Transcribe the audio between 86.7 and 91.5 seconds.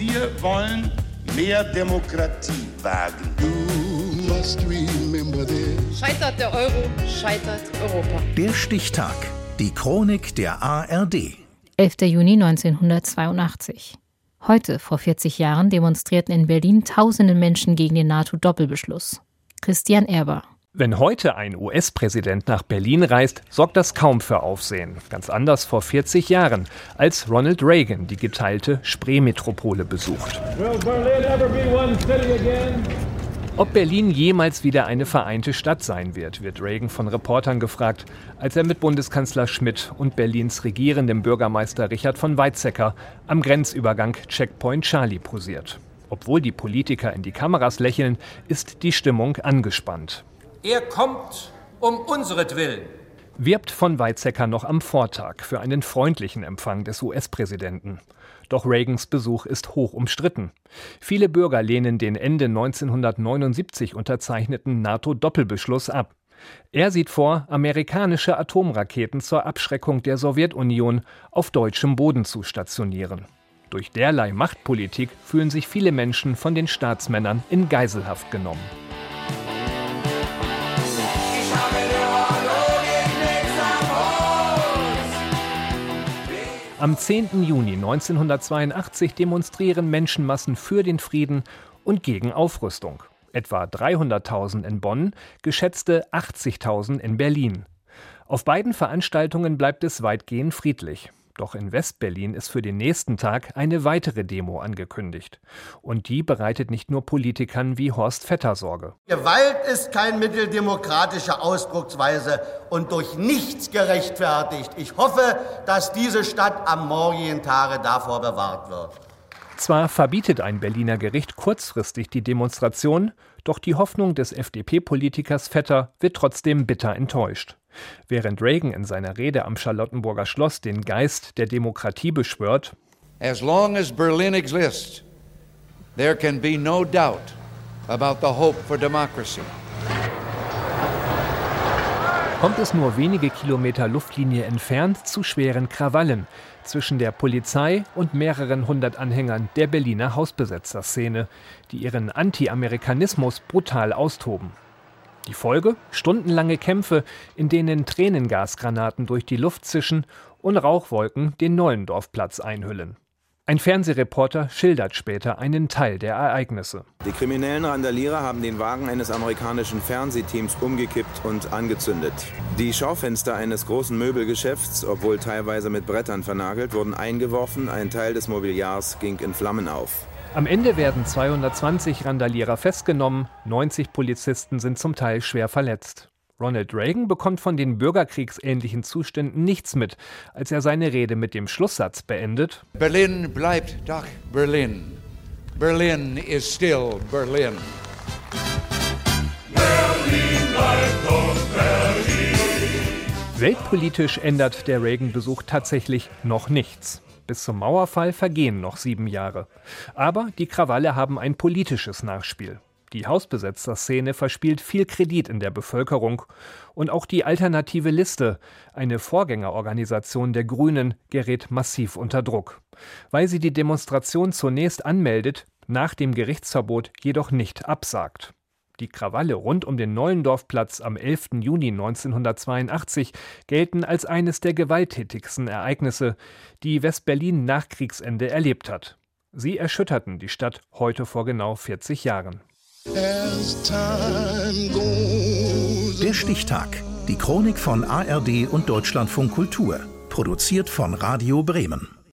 Am 10. Juni 1982 demonstrieren Menschenmassen für den Frieden